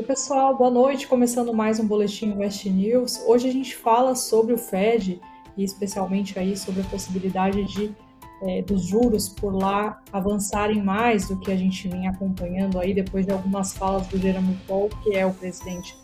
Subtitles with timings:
[0.00, 1.06] Oi, pessoal, boa noite.
[1.06, 3.22] Começando mais um Boletim Invest News.
[3.26, 5.20] Hoje a gente fala sobre o Fed
[5.58, 7.94] e especialmente aí sobre a possibilidade de
[8.40, 13.26] é, dos juros por lá avançarem mais do que a gente vinha acompanhando aí depois
[13.26, 15.94] de algumas falas do Jeremy Powell, que é o presidente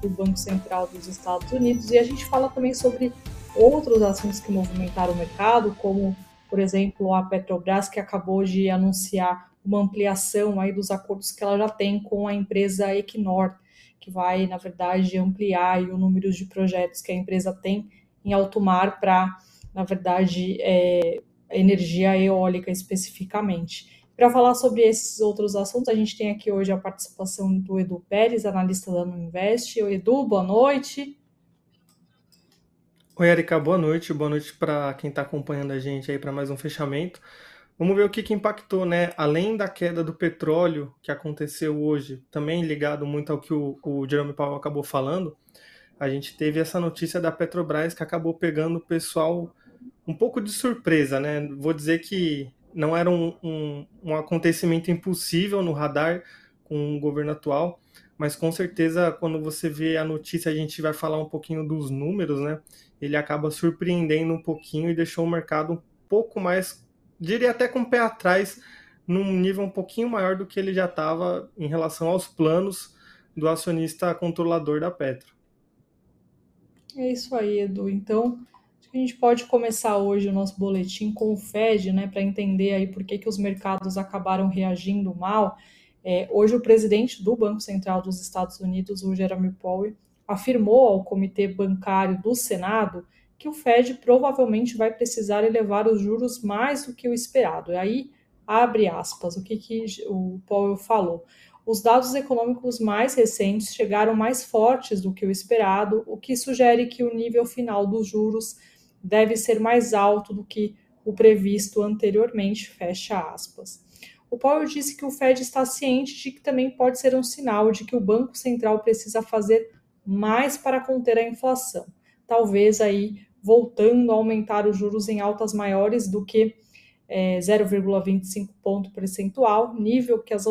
[0.00, 1.90] do Banco Central dos Estados Unidos.
[1.90, 3.12] E a gente fala também sobre
[3.56, 6.16] outros assuntos que movimentaram o mercado, como,
[6.48, 11.58] por exemplo, a Petrobras, que acabou de anunciar uma ampliação aí dos acordos que ela
[11.58, 13.54] já tem com a empresa Equinor,
[13.98, 17.88] que vai, na verdade, ampliar o número de projetos que a empresa tem
[18.24, 19.36] em alto mar para,
[19.74, 24.00] na verdade, é, energia eólica especificamente.
[24.16, 28.04] Para falar sobre esses outros assuntos, a gente tem aqui hoje a participação do Edu
[28.08, 29.82] Pérez, analista da Nuinvest.
[29.82, 31.18] Oi, Edu, boa noite.
[33.16, 34.12] Oi, Erika, boa noite.
[34.12, 37.20] Boa noite para quem está acompanhando a gente aí para mais um fechamento.
[37.80, 39.10] Vamos ver o que, que impactou, né?
[39.16, 44.06] Além da queda do petróleo que aconteceu hoje, também ligado muito ao que o, o
[44.06, 45.34] Jerome Powell acabou falando,
[45.98, 49.56] a gente teve essa notícia da Petrobras que acabou pegando o pessoal
[50.06, 51.48] um pouco de surpresa, né?
[51.56, 56.22] Vou dizer que não era um, um, um acontecimento impossível no radar
[56.64, 57.80] com o governo atual,
[58.18, 61.90] mas com certeza quando você vê a notícia, a gente vai falar um pouquinho dos
[61.90, 62.60] números, né?
[63.00, 66.86] Ele acaba surpreendendo um pouquinho e deixou o mercado um pouco mais
[67.20, 68.60] diria até com o pé atrás,
[69.06, 72.96] num nível um pouquinho maior do que ele já estava em relação aos planos
[73.36, 75.34] do acionista controlador da Petro.
[76.96, 77.88] É isso aí, Edu.
[77.88, 78.38] Então,
[78.92, 82.86] a gente pode começar hoje o nosso boletim com o Fed, né, para entender aí
[82.86, 85.56] por que, que os mercados acabaram reagindo mal.
[86.02, 89.94] É, hoje, o presidente do Banco Central dos Estados Unidos, o Jeremy Powell,
[90.26, 93.06] afirmou ao Comitê Bancário do Senado
[93.40, 97.72] que o Fed provavelmente vai precisar elevar os juros mais do que o esperado.
[97.72, 98.10] E aí,
[98.46, 101.24] abre aspas, o que, que o Powell falou.
[101.64, 106.88] Os dados econômicos mais recentes chegaram mais fortes do que o esperado, o que sugere
[106.88, 108.58] que o nível final dos juros
[109.02, 113.82] deve ser mais alto do que o previsto anteriormente, fecha aspas.
[114.30, 117.72] O Powell disse que o Fed está ciente de que também pode ser um sinal
[117.72, 119.70] de que o Banco Central precisa fazer
[120.04, 121.86] mais para conter a inflação.
[122.26, 126.54] Talvez aí voltando a aumentar os juros em altas maiores do que
[127.08, 130.46] é, 0,25 ponto percentual, nível que as,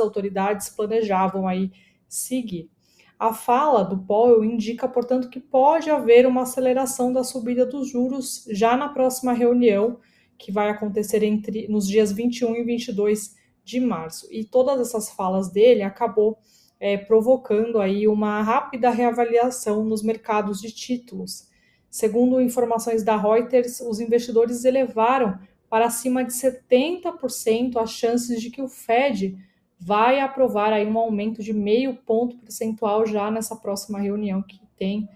[0.00, 1.72] autoridades planejavam aí
[2.08, 2.70] seguir.
[3.18, 8.46] A fala do Powell indica, portanto, que pode haver uma aceleração da subida dos juros
[8.50, 9.98] já na próxima reunião,
[10.38, 14.28] que vai acontecer entre nos dias 21 e 22 de março.
[14.30, 16.38] E todas essas falas dele acabou
[16.78, 21.48] é, provocando aí uma rápida reavaliação nos mercados de títulos.
[21.96, 28.60] Segundo informações da Reuters, os investidores elevaram para acima de 70% as chances de que
[28.60, 29.34] o Fed
[29.80, 35.08] vai aprovar aí um aumento de meio ponto percentual já nessa próxima reunião que tem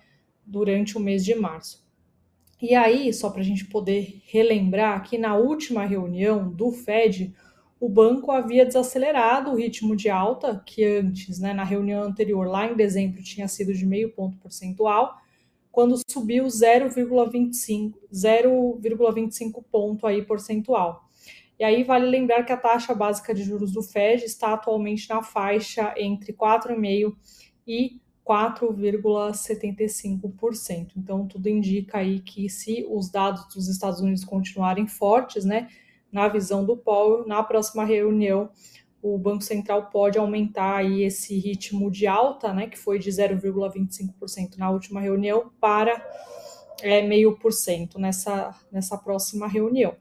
[0.47, 1.87] durante o mês de março.
[2.63, 7.37] E aí, só para a gente poder relembrar que na última reunião do Fed,
[7.79, 12.67] o banco havia desacelerado o ritmo de alta, que antes, né, na reunião anterior, lá
[12.67, 15.21] em dezembro, tinha sido de meio ponto percentual,
[15.71, 21.09] quando subiu 0,25 0,25 ponto aí percentual.
[21.59, 25.23] E aí vale lembrar que a taxa básica de juros do Fed está atualmente na
[25.23, 27.15] faixa entre 4,5
[27.67, 30.93] e 4,75%.
[30.97, 35.69] Então tudo indica aí que se os dados dos Estados Unidos continuarem fortes, né,
[36.11, 38.49] na visão do Powell, na próxima reunião
[39.03, 44.57] o Banco Central pode aumentar aí esse ritmo de alta, né, que foi de 0,25%
[44.59, 46.05] na última reunião, para
[46.83, 49.97] é, meio por cento nessa, nessa próxima reunião.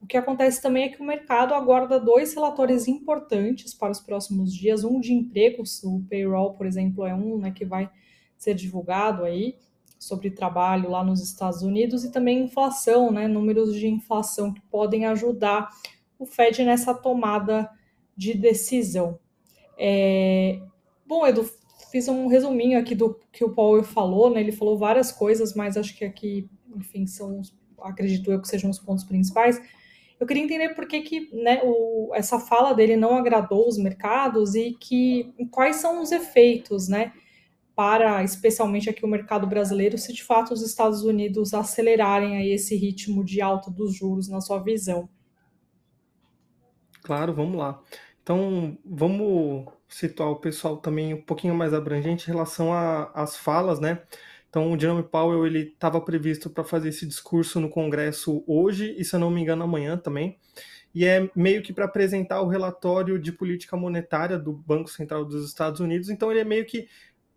[0.00, 4.52] O que acontece também é que o mercado aguarda dois relatórios importantes para os próximos
[4.52, 7.88] dias, um de empregos, o payroll, por exemplo, é um né, que vai
[8.36, 9.56] ser divulgado aí
[9.96, 15.06] sobre trabalho lá nos Estados Unidos e também inflação, né, números de inflação que podem
[15.06, 15.68] ajudar
[16.18, 17.70] o Fed nessa tomada
[18.16, 19.18] de decisão.
[19.78, 20.60] É...
[21.06, 21.48] Bom, Edu,
[21.90, 24.40] fiz um resuminho aqui do que o Paulo falou, né?
[24.40, 27.42] Ele falou várias coisas, mas acho que aqui, enfim, são,
[27.82, 29.60] acredito eu que sejam os pontos principais.
[30.18, 34.54] Eu queria entender por que, que né, o, essa fala dele não agradou os mercados
[34.54, 37.12] e que quais são os efeitos, né?
[37.74, 42.76] Para especialmente aqui o mercado brasileiro, se de fato os Estados Unidos acelerarem aí esse
[42.76, 45.08] ritmo de alta dos juros na sua visão.
[47.02, 47.82] Claro, vamos lá.
[48.22, 54.02] Então, vamos situar o pessoal também um pouquinho mais abrangente em relação às falas, né?
[54.48, 59.04] Então, o Jeremy Powell ele estava previsto para fazer esse discurso no Congresso hoje e,
[59.04, 60.38] se eu não me engano, amanhã também.
[60.94, 65.46] e é meio que para apresentar o relatório de política monetária do Banco Central dos
[65.46, 66.10] Estados Unidos.
[66.10, 66.88] Então ele é meio que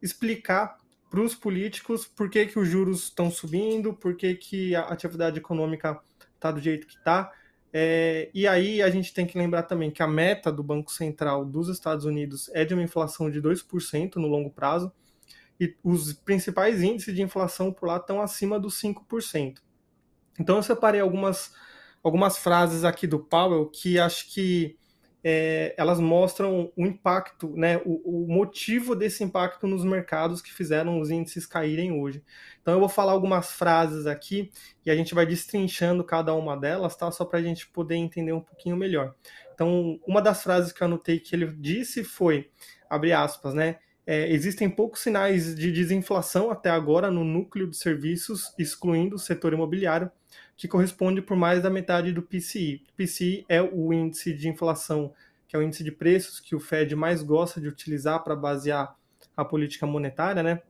[0.01, 0.77] explicar
[1.09, 5.39] para os políticos por que, que os juros estão subindo, por que, que a atividade
[5.39, 5.99] econômica
[6.35, 7.31] está do jeito que está.
[7.77, 11.43] É, e aí a gente tem que lembrar também que a meta do Banco Central
[11.43, 14.93] dos Estados Unidos é de uma inflação de 2% no longo prazo,
[15.59, 19.57] e os principais índices de inflação por lá estão acima dos 5%.
[20.39, 21.53] Então eu separei algumas,
[22.01, 24.77] algumas frases aqui do Powell que acho que
[25.27, 30.99] é, elas mostram o impacto, né, o, o, motivo desse impacto nos mercados que fizeram
[30.99, 32.23] os índices caírem hoje.
[32.61, 34.51] Então eu vou falar algumas frases aqui
[34.85, 37.09] e a gente vai destrinchando cada uma delas, tá?
[37.09, 39.15] Só para a gente poder entender um pouquinho melhor.
[39.55, 42.51] Então, uma das frases que eu anotei que ele disse foi,
[42.87, 43.77] abre aspas, né?
[44.05, 49.53] É, existem poucos sinais de desinflação até agora no núcleo de serviços, excluindo o setor
[49.53, 50.11] imobiliário,
[50.55, 52.83] que corresponde por mais da metade do PCI.
[52.89, 55.13] O PCI é o índice de inflação,
[55.47, 58.95] que é o índice de preços que o Fed mais gosta de utilizar para basear
[59.35, 60.61] a política monetária, né?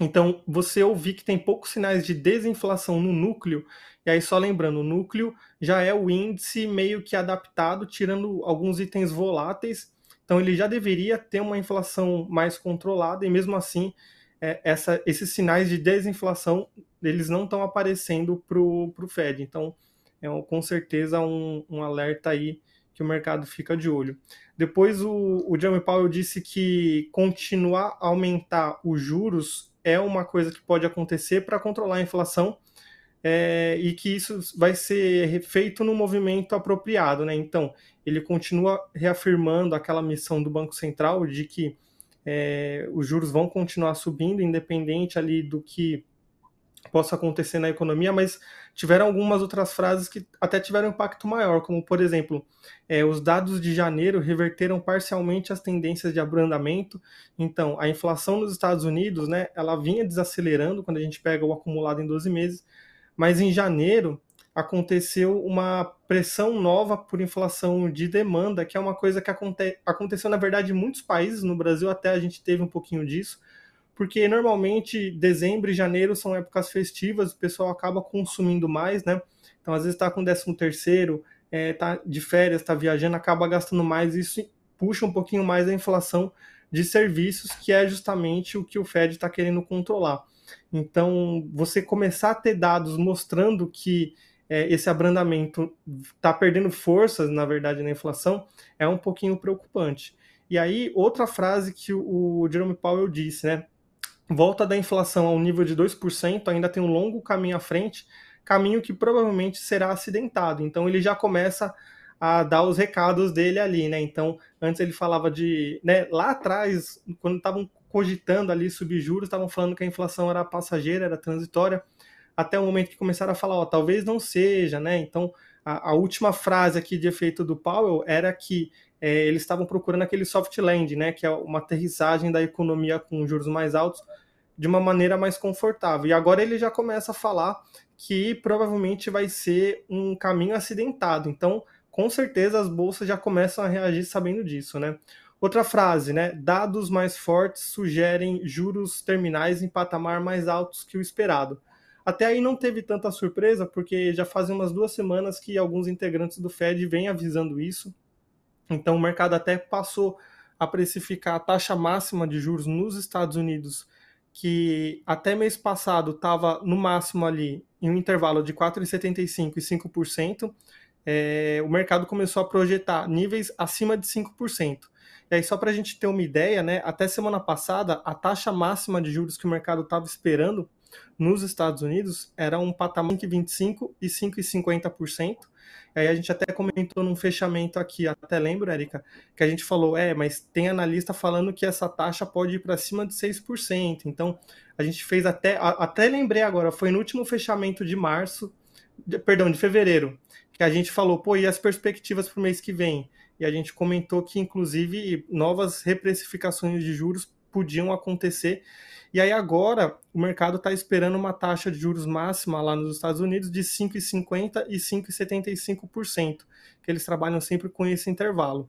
[0.00, 3.66] Então, você ouvir que tem poucos sinais de desinflação no núcleo,
[4.06, 8.78] e aí só lembrando, o núcleo já é o índice meio que adaptado, tirando alguns
[8.78, 9.92] itens voláteis,
[10.24, 13.92] então ele já deveria ter uma inflação mais controlada, e mesmo assim,
[14.40, 16.68] é, essa, esses sinais de desinflação
[17.02, 19.42] eles não estão aparecendo para o Fed.
[19.42, 19.74] Então,
[20.20, 22.60] é com certeza um, um, alerta aí
[22.92, 24.16] que o mercado fica de olho.
[24.56, 30.50] Depois, o, o Jeremy Powell disse que continuar a aumentar os juros é uma coisa
[30.50, 32.58] que pode acontecer para controlar a inflação
[33.22, 37.24] é, e que isso vai ser feito no movimento apropriado.
[37.24, 37.34] Né?
[37.34, 37.72] Então,
[38.04, 41.76] ele continua reafirmando aquela missão do Banco Central de que
[42.30, 46.04] é, os juros vão continuar subindo, independente ali do que
[46.92, 48.38] possa acontecer na economia, mas
[48.74, 52.46] tiveram algumas outras frases que até tiveram impacto maior, como por exemplo,
[52.86, 57.00] é, os dados de janeiro reverteram parcialmente as tendências de abrandamento.
[57.38, 61.52] Então, a inflação nos Estados Unidos, né, ela vinha desacelerando quando a gente pega o
[61.54, 62.62] acumulado em 12 meses,
[63.16, 64.20] mas em janeiro
[64.54, 70.28] aconteceu uma pressão nova por inflação de demanda, que é uma coisa que aconte aconteceu
[70.28, 73.38] na verdade em muitos países, no Brasil até a gente teve um pouquinho disso
[73.98, 79.20] porque normalmente dezembro e janeiro são épocas festivas, o pessoal acaba consumindo mais, né?
[79.60, 83.82] Então, às vezes está com 13 terceiro, é, tá de férias, está viajando, acaba gastando
[83.82, 86.30] mais, isso puxa um pouquinho mais a inflação
[86.70, 90.22] de serviços, que é justamente o que o Fed está querendo controlar.
[90.72, 94.14] Então, você começar a ter dados mostrando que
[94.48, 95.72] é, esse abrandamento
[96.14, 98.46] está perdendo forças, na verdade, na inflação,
[98.78, 100.16] é um pouquinho preocupante.
[100.48, 103.66] E aí, outra frase que o, Jerome Powell disse, né?
[104.28, 108.06] volta da inflação ao nível de 2%, ainda tem um longo caminho à frente,
[108.44, 110.62] caminho que provavelmente será acidentado.
[110.62, 111.74] Então ele já começa
[112.20, 114.00] a dar os recados dele ali, né?
[114.00, 119.48] Então, antes ele falava de, né, lá atrás, quando estavam cogitando ali subir juros, estavam
[119.48, 121.82] falando que a inflação era passageira, era transitória,
[122.38, 124.96] até o momento que começaram a falar, ó, talvez não seja, né?
[124.96, 128.70] Então, a, a última frase aqui de efeito do Powell era que
[129.00, 133.26] é, eles estavam procurando aquele soft land, né, que é uma aterrissagem da economia com
[133.26, 134.00] juros mais altos
[134.56, 136.06] de uma maneira mais confortável.
[136.06, 137.60] E agora ele já começa a falar
[137.96, 141.28] que provavelmente vai ser um caminho acidentado.
[141.28, 144.96] Então, com certeza as bolsas já começam a reagir sabendo disso, né?
[145.40, 146.30] Outra frase, né?
[146.32, 151.60] Dados mais fortes sugerem juros terminais em patamar mais altos que o esperado.
[152.08, 156.38] Até aí não teve tanta surpresa, porque já fazem umas duas semanas que alguns integrantes
[156.38, 157.94] do Fed vêm avisando isso.
[158.70, 160.16] Então o mercado até passou
[160.58, 163.86] a precificar a taxa máxima de juros nos Estados Unidos,
[164.32, 170.54] que até mês passado estava no máximo ali em um intervalo de 4,75% e 5%,
[171.04, 174.78] é, o mercado começou a projetar níveis acima de 5%.
[175.30, 178.50] E aí, só para a gente ter uma ideia, né, até semana passada, a taxa
[178.50, 180.70] máxima de juros que o mercado estava esperando
[181.18, 185.36] nos Estados Unidos era um patamar de 25% e 5,50%.
[185.94, 189.04] E aí a gente até comentou num fechamento aqui, até lembro, Érica,
[189.34, 192.76] que a gente falou, é, mas tem analista falando que essa taxa pode ir para
[192.76, 194.02] cima de 6%.
[194.06, 194.38] Então,
[194.76, 198.52] a gente fez até, até lembrei agora, foi no último fechamento de março,
[199.06, 200.18] de, perdão, de fevereiro,
[200.52, 203.10] que a gente falou, pô, e as perspectivas para o mês que vem?
[203.40, 208.62] E a gente comentou que, inclusive, novas reprecificações de juros podiam acontecer.
[209.12, 213.20] E aí agora o mercado está esperando uma taxa de juros máxima lá nos Estados
[213.20, 216.38] Unidos de 5,50% e 5,75%,
[216.82, 218.68] que eles trabalham sempre com esse intervalo.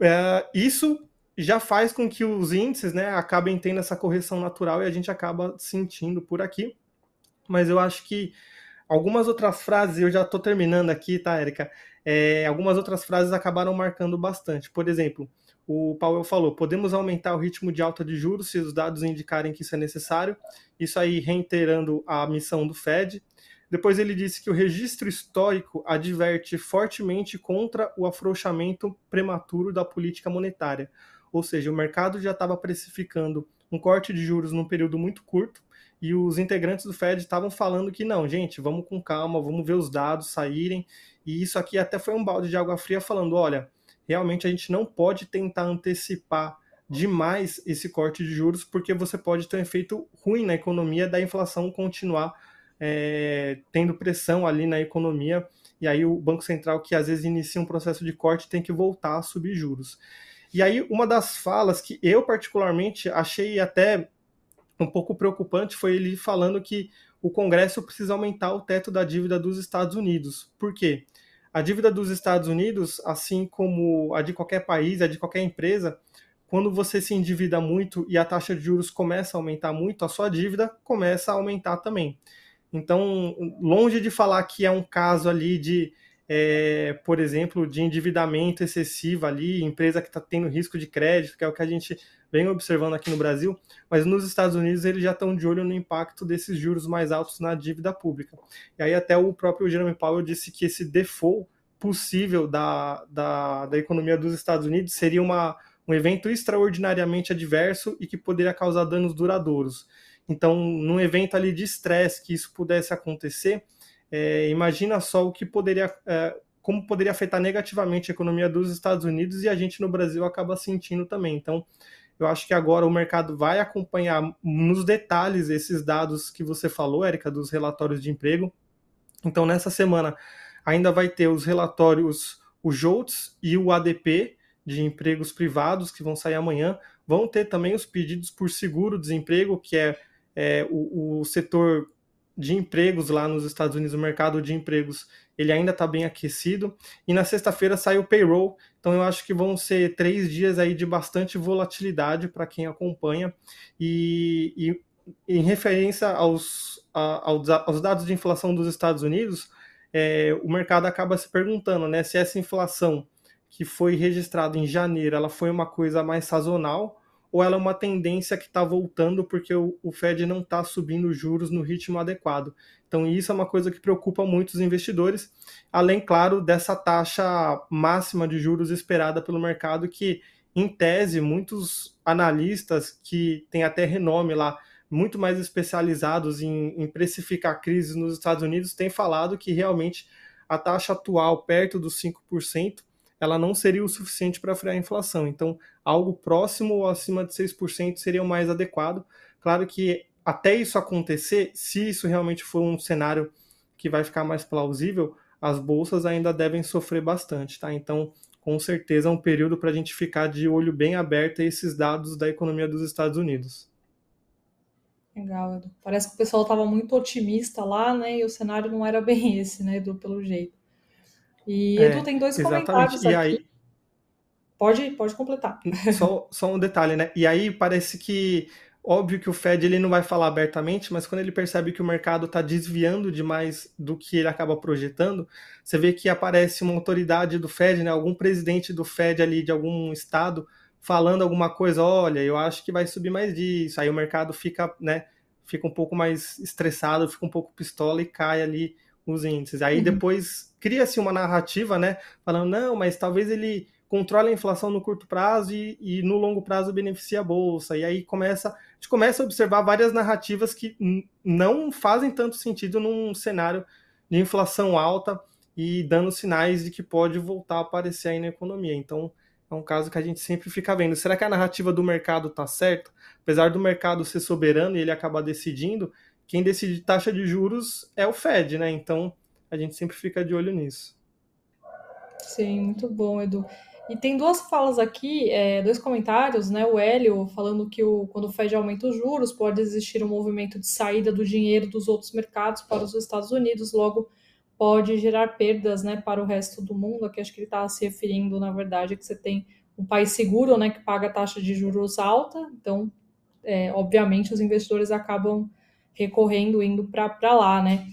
[0.00, 4.86] É, isso já faz com que os índices né, acabem tendo essa correção natural e
[4.86, 6.76] a gente acaba sentindo por aqui.
[7.48, 8.32] Mas eu acho que
[8.88, 11.70] algumas outras frases, eu já estou terminando aqui, tá, Érica?
[12.04, 14.70] É, algumas outras frases acabaram marcando bastante.
[14.70, 15.28] Por exemplo,
[15.66, 19.52] o Powell falou: podemos aumentar o ritmo de alta de juros se os dados indicarem
[19.52, 20.36] que isso é necessário.
[20.78, 23.22] Isso aí reiterando a missão do Fed.
[23.70, 30.30] Depois ele disse que o registro histórico adverte fortemente contra o afrouxamento prematuro da política
[30.30, 30.90] monetária.
[31.32, 35.60] Ou seja, o mercado já estava precificando um corte de juros num período muito curto
[36.00, 39.72] e os integrantes do Fed estavam falando que não, gente, vamos com calma, vamos ver
[39.72, 40.86] os dados saírem.
[41.24, 43.70] E isso aqui até foi um balde de água fria falando, olha,
[44.08, 46.56] realmente a gente não pode tentar antecipar
[46.88, 51.20] demais esse corte de juros, porque você pode ter um efeito ruim na economia da
[51.20, 52.34] inflação continuar
[52.78, 55.46] é, tendo pressão ali na economia,
[55.80, 58.72] e aí o Banco Central, que às vezes inicia um processo de corte, tem que
[58.72, 59.98] voltar a subir juros.
[60.52, 64.08] E aí, uma das falas que eu particularmente achei até
[64.78, 69.38] um pouco preocupante foi ele falando que o Congresso precisa aumentar o teto da dívida
[69.38, 70.52] dos Estados Unidos.
[70.58, 71.06] Por quê?
[71.54, 75.96] A dívida dos Estados Unidos, assim como a de qualquer país, a de qualquer empresa,
[76.48, 80.08] quando você se endivida muito e a taxa de juros começa a aumentar muito, a
[80.08, 82.18] sua dívida começa a aumentar também.
[82.72, 85.92] Então, longe de falar que é um caso ali de,
[86.28, 91.44] é, por exemplo, de endividamento excessivo ali, empresa que está tendo risco de crédito, que
[91.44, 91.96] é o que a gente
[92.34, 93.56] vem observando aqui no Brasil,
[93.88, 97.38] mas nos Estados Unidos eles já estão de olho no impacto desses juros mais altos
[97.38, 98.36] na dívida pública.
[98.76, 101.48] E aí até o próprio Jeremy Powell disse que esse default
[101.78, 108.06] possível da, da, da economia dos Estados Unidos seria uma, um evento extraordinariamente adverso e
[108.06, 109.86] que poderia causar danos duradouros.
[110.28, 113.62] Então, num evento ali de estresse que isso pudesse acontecer,
[114.10, 119.04] é, imagina só o que poderia, é, como poderia afetar negativamente a economia dos Estados
[119.04, 121.36] Unidos e a gente no Brasil acaba sentindo também.
[121.36, 121.64] Então,
[122.18, 127.04] eu acho que agora o mercado vai acompanhar nos detalhes esses dados que você falou,
[127.04, 128.52] Érica, dos relatórios de emprego.
[129.24, 130.16] Então, nessa semana,
[130.64, 136.14] ainda vai ter os relatórios, o JOLTS e o ADP de empregos privados, que vão
[136.14, 136.78] sair amanhã.
[137.06, 139.98] Vão ter também os pedidos por seguro-desemprego, que é,
[140.34, 141.88] é o, o setor
[142.36, 145.06] de empregos lá nos Estados Unidos, o mercado de empregos,
[145.38, 146.76] ele ainda está bem aquecido.
[147.06, 150.74] E na sexta-feira sai o payroll, então eu acho que vão ser três dias aí
[150.74, 153.32] de bastante volatilidade para quem acompanha.
[153.78, 154.80] E, e,
[155.28, 159.48] em referência aos, a, aos dados de inflação dos Estados Unidos,
[159.92, 163.06] é, o mercado acaba se perguntando né, se essa inflação
[163.48, 167.00] que foi registrada em janeiro ela foi uma coisa mais sazonal
[167.34, 171.12] ou ela é uma tendência que está voltando porque o, o Fed não está subindo
[171.12, 172.54] juros no ritmo adequado.
[172.86, 175.32] Então, isso é uma coisa que preocupa muito os investidores,
[175.72, 180.22] além, claro, dessa taxa máxima de juros esperada pelo mercado, que,
[180.54, 184.56] em tese, muitos analistas que têm até renome lá,
[184.88, 190.06] muito mais especializados em, em precificar crises nos Estados Unidos, têm falado que realmente
[190.48, 192.84] a taxa atual, perto dos 5%,
[193.24, 195.26] ela não seria o suficiente para frear a inflação.
[195.26, 199.04] Então, algo próximo ou acima de 6% seria o mais adequado.
[199.40, 203.32] Claro que até isso acontecer, se isso realmente for um cenário
[203.76, 207.72] que vai ficar mais plausível, as bolsas ainda devem sofrer bastante, tá?
[207.72, 211.44] Então, com certeza é um período para a gente ficar de olho bem aberto a
[211.44, 213.68] esses dados da economia dos Estados Unidos.
[215.14, 215.70] Legal, Edu.
[215.82, 218.18] Parece que o pessoal estava muito otimista lá, né?
[218.18, 220.63] E o cenário não era bem esse, né, Edu, pelo jeito.
[221.46, 222.66] E é, Edu tem dois exatamente.
[222.66, 223.16] comentários e aqui.
[223.16, 223.46] Aí...
[224.58, 225.60] Pode, pode completar.
[225.92, 227.10] Só, só um detalhe, né?
[227.14, 228.48] E aí parece que
[228.82, 231.84] óbvio que o Fed ele não vai falar abertamente, mas quando ele percebe que o
[231.84, 235.26] mercado está desviando demais do que ele acaba projetando,
[235.62, 239.50] você vê que aparece uma autoridade do Fed, né, algum presidente do Fed ali de
[239.50, 240.46] algum estado
[240.84, 243.80] falando alguma coisa, olha, eu acho que vai subir mais disso.
[243.80, 245.06] Aí o mercado fica, né,
[245.46, 249.62] fica um pouco mais estressado, fica um pouco pistola e cai ali os índices.
[249.62, 249.84] Aí uhum.
[249.84, 251.98] depois cria-se uma narrativa, né?
[252.24, 256.42] Falando, não, mas talvez ele controle a inflação no curto prazo e, e, no longo
[256.42, 257.76] prazo beneficie a bolsa.
[257.76, 260.76] E aí começa, a gente começa a observar várias narrativas que
[261.22, 263.64] não fazem tanto sentido num cenário
[264.10, 265.20] de inflação alta
[265.56, 268.74] e dando sinais de que pode voltar a aparecer aí na economia.
[268.74, 269.12] Então,
[269.50, 270.96] é um caso que a gente sempre fica vendo.
[270.96, 272.90] Será que a narrativa do mercado está certa?
[273.22, 275.92] Apesar do mercado ser soberano e ele acabar decidindo,
[276.26, 278.70] quem decide taxa de juros é o Fed, né?
[278.70, 279.12] Então
[279.50, 280.96] a gente sempre fica de olho nisso.
[282.20, 283.44] Sim, muito bom, Edu.
[283.88, 286.64] E tem duas falas aqui, é, dois comentários, né?
[286.64, 290.58] O Hélio falando que o, quando o Fed aumenta os juros, pode existir um movimento
[290.58, 294.10] de saída do dinheiro dos outros mercados para os Estados Unidos, logo
[294.56, 297.04] pode gerar perdas né, para o resto do mundo.
[297.04, 300.56] Aqui acho que ele está se referindo, na verdade, que você tem um país seguro
[300.56, 302.90] né, que paga taxa de juros alta, então,
[303.42, 305.50] é, obviamente, os investidores acabam
[305.94, 307.86] recorrendo, indo para lá, né?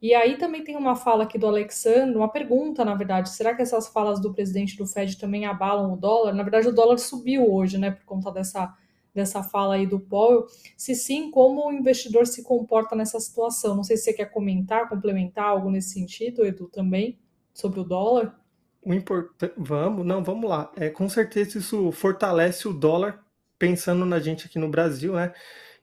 [0.00, 3.62] E aí também tem uma fala aqui do Alexandre, uma pergunta, na verdade, será que
[3.62, 6.32] essas falas do presidente do Fed também abalam o dólar?
[6.32, 8.72] Na verdade, o dólar subiu hoje, né, por conta dessa,
[9.12, 10.46] dessa fala aí do Powell.
[10.76, 13.74] Se sim, como o investidor se comporta nessa situação?
[13.74, 17.18] Não sei se você quer comentar, complementar algo nesse sentido, Edu, também,
[17.52, 18.38] sobre o dólar.
[18.80, 20.70] O importante, vamos, não, vamos lá.
[20.76, 23.24] É, com certeza isso fortalece o dólar,
[23.58, 25.32] pensando na gente aqui no Brasil, né?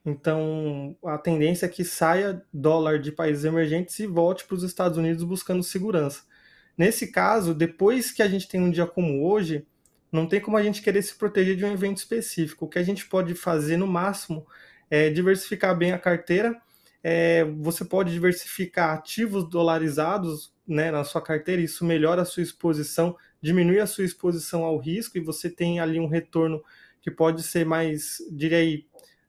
[0.05, 4.97] Então, a tendência é que saia dólar de países emergentes e volte para os Estados
[4.97, 6.23] Unidos buscando segurança.
[6.77, 9.65] Nesse caso, depois que a gente tem um dia como hoje,
[10.11, 12.65] não tem como a gente querer se proteger de um evento específico.
[12.65, 14.45] O que a gente pode fazer no máximo
[14.89, 16.55] é diversificar bem a carteira.
[17.03, 23.15] É, você pode diversificar ativos dolarizados né, na sua carteira, isso melhora a sua exposição,
[23.41, 26.63] diminui a sua exposição ao risco e você tem ali um retorno
[27.01, 28.85] que pode ser mais, diria aí,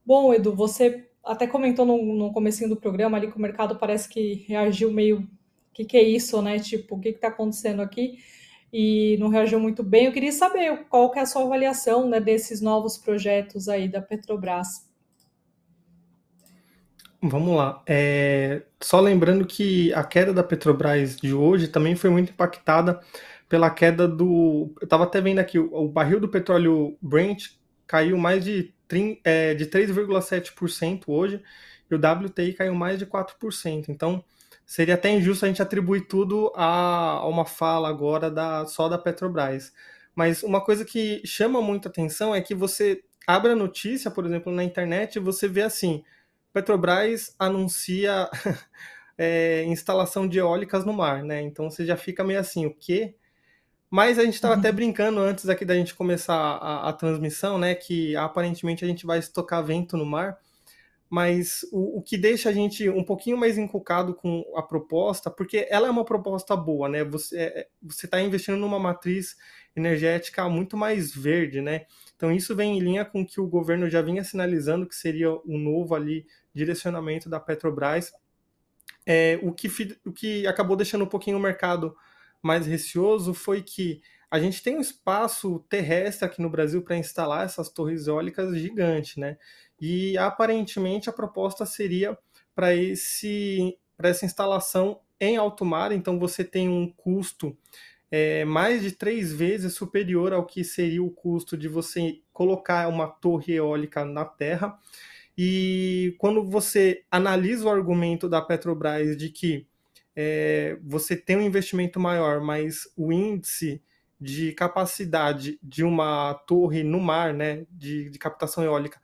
[0.05, 4.09] Bom, Edu, você até comentou no, no comecinho do programa ali que o mercado parece
[4.09, 5.29] que reagiu meio, o
[5.73, 6.59] que, que é isso, né?
[6.59, 8.19] Tipo, o que está acontecendo aqui?
[8.73, 10.07] E não reagiu muito bem.
[10.07, 14.01] Eu queria saber qual que é a sua avaliação né, desses novos projetos aí da
[14.01, 14.89] Petrobras.
[17.27, 17.83] Vamos lá.
[17.87, 23.01] É, só lembrando que a queda da Petrobras de hoje também foi muito impactada
[23.49, 24.75] pela queda do.
[24.79, 27.53] Eu estava até vendo aqui, o, barril do petróleo Brent
[27.87, 28.75] caiu mais de,
[29.25, 31.43] é, de 3,7% hoje
[31.91, 33.89] e o WTI caiu mais de 4%.
[33.89, 34.23] Então
[34.67, 38.99] seria até injusto a gente atribuir tudo a, a uma fala agora da, só da
[38.99, 39.73] Petrobras.
[40.15, 44.53] Mas uma coisa que chama muita atenção é que você abre a notícia, por exemplo,
[44.53, 46.05] na internet e você vê assim
[46.55, 48.31] Petrobras anuncia
[49.19, 51.43] é, instalação de eólicas no mar, né?
[51.43, 53.17] Então você já fica meio assim, o quê?
[53.91, 54.61] Mas a gente estava uhum.
[54.61, 57.75] até brincando antes aqui da gente começar a, a, transmissão, né?
[57.75, 60.39] Que aparentemente a gente vai estocar vento no mar.
[61.11, 65.67] Mas o, o que deixa a gente um pouquinho mais encucado com a proposta, porque
[65.69, 67.03] ela é uma proposta boa, né?
[67.03, 69.37] Você é, está investindo numa matriz
[69.75, 71.87] energética muito mais verde, né?
[72.15, 75.33] Então isso vem em linha com o que o governo já vinha sinalizando que seria
[75.33, 78.13] o novo ali direcionamento da Petrobras,
[79.07, 79.69] é, o, que,
[80.07, 81.97] o que acabou deixando um pouquinho o mercado
[82.43, 87.45] mais receoso foi que a gente tem um espaço terrestre aqui no Brasil para instalar
[87.45, 89.39] essas torres eólicas gigantes, né?
[89.81, 92.19] E aparentemente a proposta seria
[92.55, 97.57] para esse para essa instalação em alto mar, então você tem um custo
[98.11, 103.09] é, mais de três vezes superior ao que seria o custo de você colocar uma
[103.09, 104.79] torre eólica na Terra.
[105.37, 109.67] E quando você analisa o argumento da Petrobras de que
[110.15, 113.83] é, você tem um investimento maior, mas o índice
[114.21, 119.01] de capacidade de uma torre no mar, né, de, de captação eólica,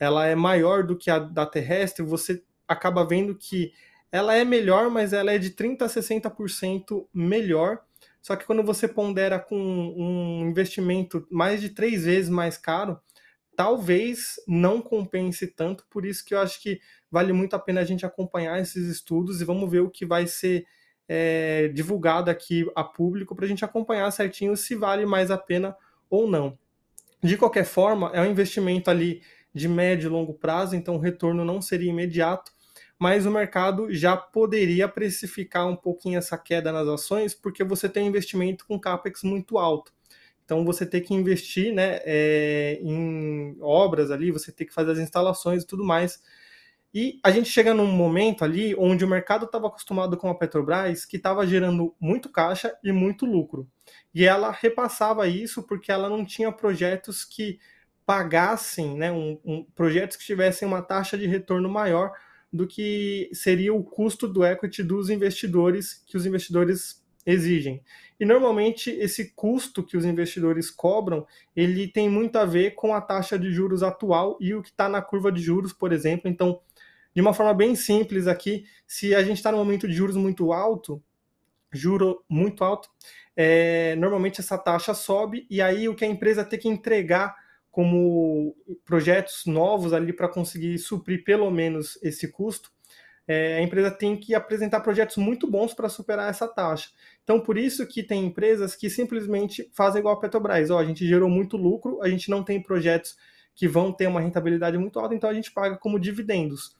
[0.00, 3.72] ela é maior do que a da terrestre, você acaba vendo que
[4.10, 7.80] ela é melhor, mas ela é de 30% a 60% melhor.
[8.20, 13.00] Só que quando você pondera com um investimento mais de três vezes mais caro,
[13.58, 17.84] talvez não compense tanto, por isso que eu acho que vale muito a pena a
[17.84, 20.64] gente acompanhar esses estudos e vamos ver o que vai ser
[21.08, 25.76] é, divulgado aqui a público para a gente acompanhar certinho se vale mais a pena
[26.08, 26.56] ou não.
[27.20, 31.44] De qualquer forma, é um investimento ali de médio e longo prazo, então o retorno
[31.44, 32.52] não seria imediato,
[32.96, 38.06] mas o mercado já poderia precificar um pouquinho essa queda nas ações, porque você tem
[38.06, 39.92] investimento com capex muito alto.
[40.48, 44.98] Então você tem que investir né, é, em obras ali, você tem que fazer as
[44.98, 46.22] instalações e tudo mais.
[46.94, 51.04] E a gente chega num momento ali onde o mercado estava acostumado com a Petrobras,
[51.04, 53.68] que estava gerando muito caixa e muito lucro.
[54.14, 57.58] E ela repassava isso porque ela não tinha projetos que
[58.06, 62.10] pagassem, né, um, um, projetos que tivessem uma taxa de retorno maior
[62.50, 66.97] do que seria o custo do equity dos investidores que os investidores
[67.28, 67.82] exigem.
[68.18, 73.00] E normalmente esse custo que os investidores cobram, ele tem muito a ver com a
[73.02, 76.30] taxa de juros atual e o que está na curva de juros, por exemplo.
[76.30, 76.60] Então,
[77.14, 80.54] de uma forma bem simples aqui, se a gente está num momento de juros muito
[80.54, 81.02] alto,
[81.70, 82.88] juro muito alto,
[83.36, 87.36] é, normalmente essa taxa sobe e aí o que a empresa tem que entregar
[87.70, 92.72] como projetos novos ali para conseguir suprir pelo menos esse custo,
[93.28, 96.88] é, a empresa tem que apresentar projetos muito bons para superar essa taxa.
[97.28, 100.70] Então, por isso que tem empresas que simplesmente fazem igual a Petrobras.
[100.70, 103.18] Ó, a gente gerou muito lucro, a gente não tem projetos
[103.54, 106.74] que vão ter uma rentabilidade muito alta, então a gente paga como dividendos.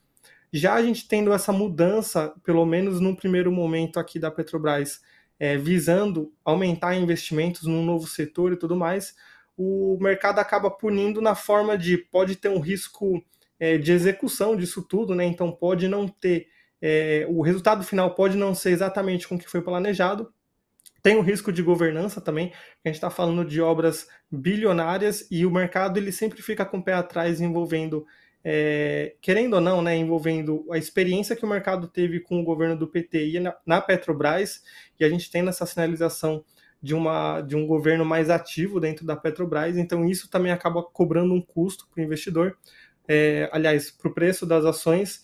[0.50, 5.02] Já a gente tendo essa mudança, pelo menos num primeiro momento aqui da Petrobras,
[5.38, 9.14] é, visando aumentar investimentos num novo setor e tudo mais,
[9.54, 13.22] o mercado acaba punindo na forma de pode ter um risco
[13.60, 15.26] é, de execução disso tudo, né?
[15.26, 16.46] Então pode não ter
[16.80, 20.32] é, o resultado final pode não ser exatamente com o que foi planejado.
[21.02, 22.52] Tem o risco de governança também,
[22.84, 26.82] a gente está falando de obras bilionárias e o mercado ele sempre fica com o
[26.82, 28.04] pé atrás envolvendo,
[28.44, 32.76] é, querendo ou não, né, envolvendo a experiência que o mercado teve com o governo
[32.76, 34.62] do PT e na, na Petrobras,
[34.98, 36.44] e a gente tem nessa sinalização
[36.82, 41.32] de, uma, de um governo mais ativo dentro da Petrobras, então isso também acaba cobrando
[41.32, 42.56] um custo para o investidor,
[43.06, 45.22] é, aliás, para o preço das ações.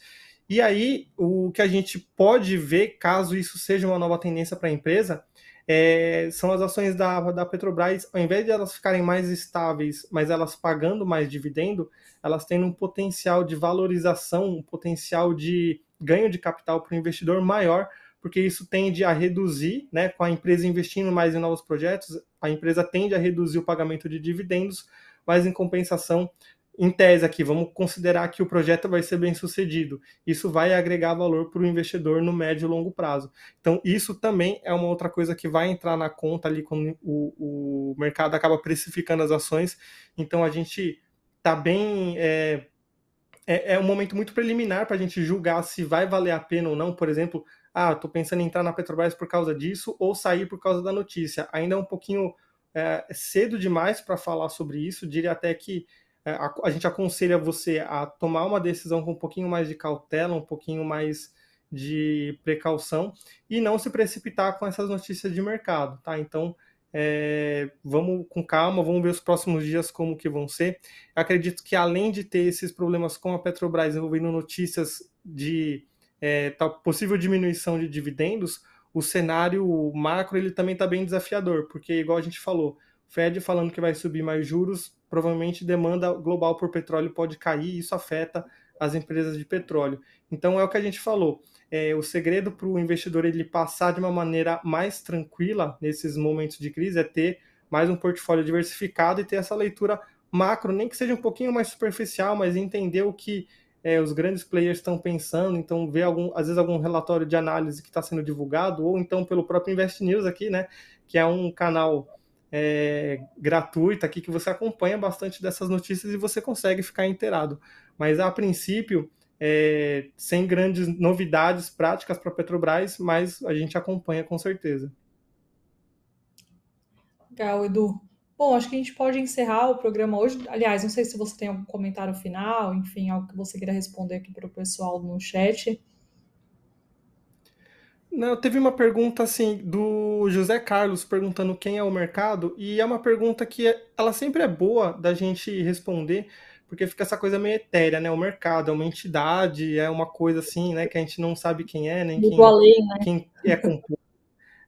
[0.49, 4.69] E aí, o que a gente pode ver, caso isso seja uma nova tendência para
[4.69, 5.25] a empresa,
[5.67, 10.31] é, são as ações da, da Petrobras, ao invés de elas ficarem mais estáveis, mas
[10.31, 11.91] elas pagando mais dividendo,
[12.23, 17.41] elas têm um potencial de valorização, um potencial de ganho de capital para o investidor
[17.41, 17.89] maior,
[18.21, 22.51] porque isso tende a reduzir, né, com a empresa investindo mais em novos projetos, a
[22.51, 24.87] empresa tende a reduzir o pagamento de dividendos,
[25.27, 26.31] mas em compensação,
[26.79, 30.01] em tese aqui, vamos considerar que o projeto vai ser bem sucedido.
[30.27, 33.31] Isso vai agregar valor para o investidor no médio e longo prazo.
[33.61, 37.93] Então, isso também é uma outra coisa que vai entrar na conta ali quando o,
[37.93, 39.79] o mercado acaba precificando as ações.
[40.19, 41.01] Então, a gente
[41.39, 42.17] está bem.
[42.19, 42.67] É,
[43.47, 46.71] é, é um momento muito preliminar para a gente julgar se vai valer a pena
[46.71, 50.15] ou não, por exemplo, ah, estou pensando em entrar na Petrobras por causa disso ou
[50.15, 51.49] sair por causa da notícia.
[51.53, 52.33] Ainda é um pouquinho
[52.75, 55.07] é, cedo demais para falar sobre isso.
[55.07, 55.87] Diria até que
[56.25, 60.35] a, a, gente aconselha você a tomar uma decisão com um pouquinho mais de cautela,
[60.35, 61.35] um pouquinho mais
[61.71, 63.13] de precaução
[63.51, 66.19] e não se precipitar com essas notícias de mercado, tá?
[66.19, 66.55] Então,
[66.93, 70.79] é, vamos com calma, vamos ver os próximos dias como que vão ser.
[71.15, 75.87] Acredito que além de ter esses problemas com a Petrobras envolvendo notícias de
[76.21, 78.63] é, tal possível diminuição de dividendos,
[78.95, 83.73] o cenário macro ele também está bem desafiador, porque igual a gente falou, Fed falando
[83.73, 88.45] que vai subir mais juros, provavelmente demanda global por petróleo pode cair e isso afeta
[88.81, 90.01] as empresas de petróleo.
[90.29, 91.41] Então é o que a gente falou.
[91.71, 96.59] É, o segredo para o investidor ele passar de uma maneira mais tranquila nesses momentos
[96.59, 97.39] de crise é ter
[97.71, 100.01] mais um portfólio diversificado e ter essa leitura
[100.33, 103.47] macro, nem que seja um pouquinho mais superficial, mas entender o que
[103.85, 107.81] é, os grandes players estão pensando, então ver algum, às vezes algum relatório de análise
[107.81, 110.67] que está sendo divulgado, ou então pelo próprio Invest News aqui, né,
[111.07, 112.09] que é um canal
[112.57, 117.61] é, gratuito aqui que você acompanha bastante dessas notícias e você consegue ficar inteirado.
[117.99, 124.23] Mas a princípio, é, sem grandes novidades práticas para a Petrobras, mas a gente acompanha
[124.23, 124.93] com certeza.
[127.29, 128.01] Legal, Edu.
[128.39, 130.39] Bom, acho que a gente pode encerrar o programa hoje.
[130.49, 134.15] Aliás, não sei se você tem algum comentário final, enfim, algo que você queira responder
[134.15, 135.83] aqui para o pessoal no chat.
[138.15, 142.85] Não, teve uma pergunta assim do José Carlos perguntando quem é o mercado, e é
[142.85, 146.29] uma pergunta que é, ela sempre é boa da gente responder,
[146.69, 148.09] porque fica essa coisa meio etérea, né?
[148.13, 150.87] O mercado é uma entidade, é uma coisa assim, né?
[150.87, 152.99] Que a gente não sabe quem é, nem quem, além, né?
[153.03, 153.99] quem é composto.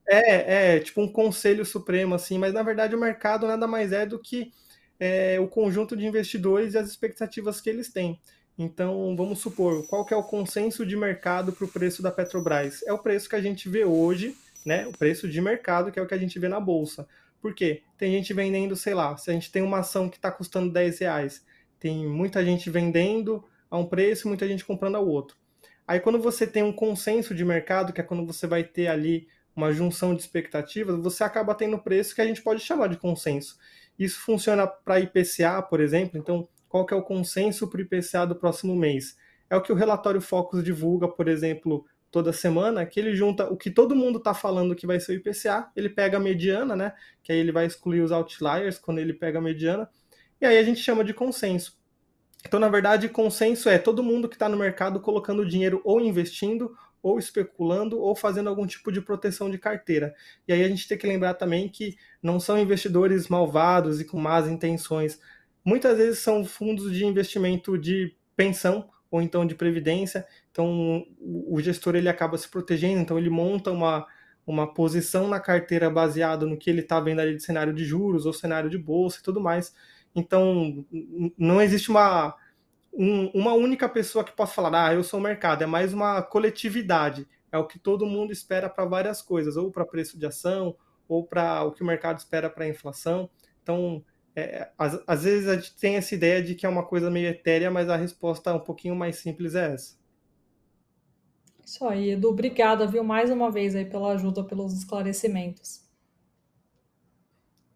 [0.09, 4.07] É, é, tipo um conselho supremo, assim, mas na verdade o mercado nada mais é
[4.07, 4.53] do que
[5.01, 8.21] é, o conjunto de investidores e as expectativas que eles têm.
[8.59, 12.83] Então, vamos supor, qual que é o consenso de mercado para o preço da Petrobras?
[12.87, 14.87] É o preço que a gente vê hoje, né?
[14.87, 17.07] O preço de mercado, que é o que a gente vê na Bolsa.
[17.41, 17.83] Por quê?
[17.99, 20.99] Tem gente vendendo, sei lá, se a gente tem uma ação que está custando 10
[21.01, 21.45] reais,
[21.79, 25.37] tem muita gente vendendo a um preço e muita gente comprando ao outro.
[25.87, 29.29] Aí quando você tem um consenso de mercado, que é quando você vai ter ali
[29.55, 33.59] uma junção de expectativas, você acaba tendo preço que a gente pode chamar de consenso.
[33.99, 38.27] Isso funciona para IPCA, por exemplo, então qual que é o consenso para o IPCA
[38.27, 39.17] do próximo mês?
[39.49, 43.57] É o que o relatório Focus divulga, por exemplo, toda semana, que ele junta o
[43.57, 46.93] que todo mundo está falando que vai ser o IPCA, ele pega a mediana, né?
[47.23, 49.89] Que aí ele vai excluir os outliers quando ele pega a mediana,
[50.39, 51.79] e aí a gente chama de consenso.
[52.45, 56.77] Então, na verdade, consenso é todo mundo que está no mercado colocando dinheiro ou investindo
[57.03, 60.15] ou especulando ou fazendo algum tipo de proteção de carteira.
[60.47, 64.19] E aí a gente tem que lembrar também que não são investidores malvados e com
[64.19, 65.19] más intenções.
[65.67, 70.25] Muitas vezes são fundos de investimento de pensão ou então de previdência.
[70.53, 74.07] Então o gestor ele acaba se protegendo, então ele monta uma,
[74.47, 78.27] uma posição na carteira baseada no que ele está vendo ali de cenário de juros
[78.27, 79.75] ou cenário de bolsa e tudo mais.
[80.15, 80.87] Então
[81.37, 82.37] não existe uma
[82.97, 86.23] um, uma única pessoa que possa falar, ah, eu sou o mercado, é mais uma
[86.23, 87.29] coletividade.
[87.53, 90.77] É o que todo mundo espera para várias coisas, ou para preço de ação,
[91.09, 93.29] ou para o que o mercado espera para inflação.
[93.63, 94.03] Então,
[94.37, 97.29] é, às, às, vezes a gente tem essa ideia de que é uma coisa meio
[97.29, 99.97] etérea, mas a resposta um pouquinho mais simples é essa.
[101.65, 102.29] Isso aí, Edu.
[102.29, 105.85] Obrigada, viu, mais uma vez aí pela ajuda, pelos esclarecimentos.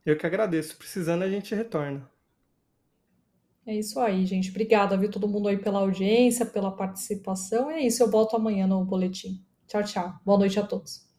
[0.05, 0.77] Eu que agradeço.
[0.77, 2.09] Precisando, a gente retorna.
[3.67, 4.51] É isso aí, gente.
[4.51, 7.71] Obrigada, viu, todo mundo aí pela audiência, pela participação.
[7.71, 9.43] É isso, eu volto amanhã no boletim.
[9.67, 10.15] Tchau, tchau.
[10.25, 11.10] Boa noite a todos.